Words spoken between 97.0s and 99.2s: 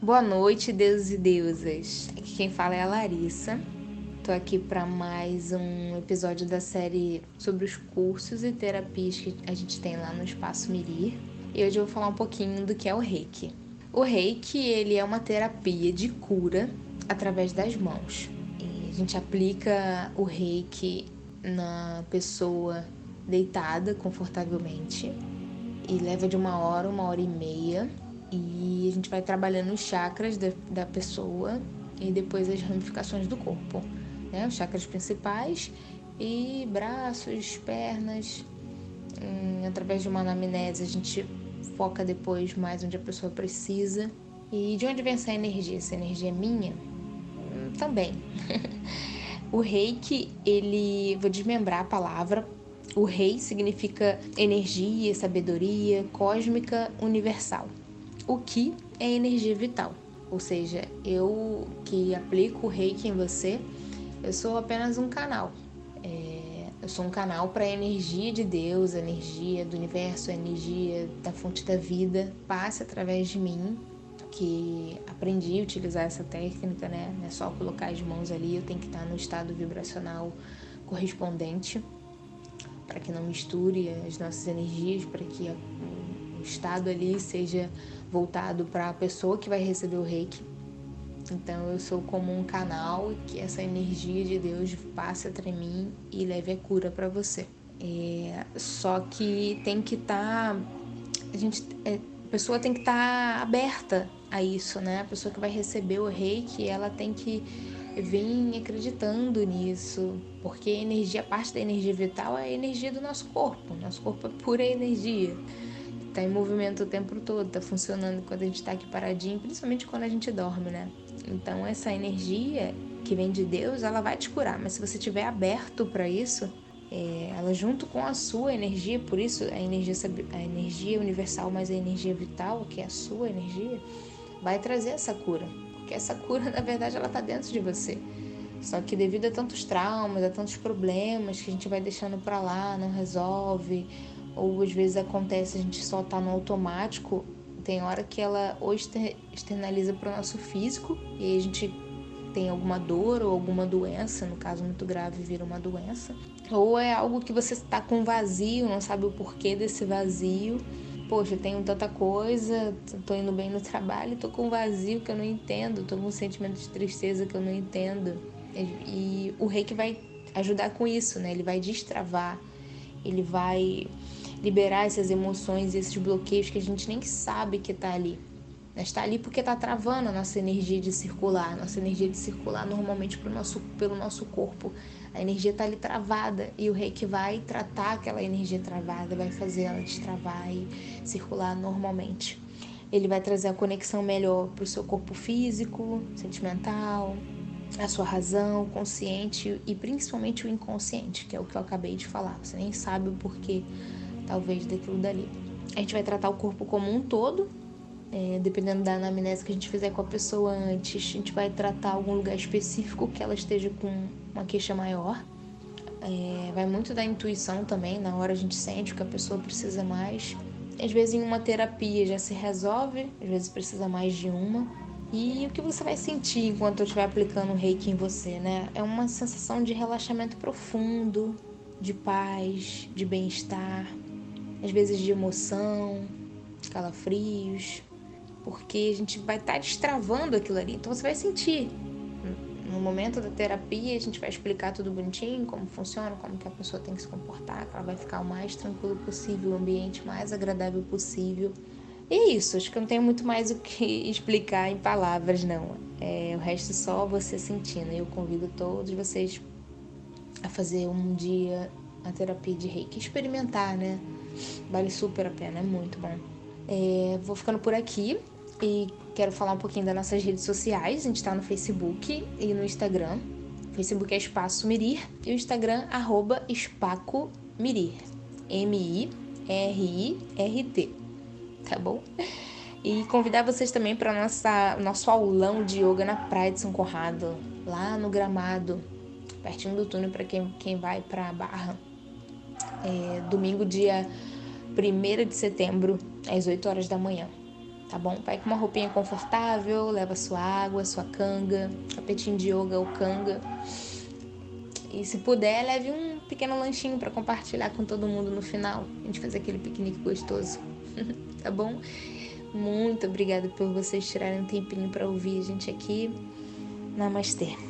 você. É, só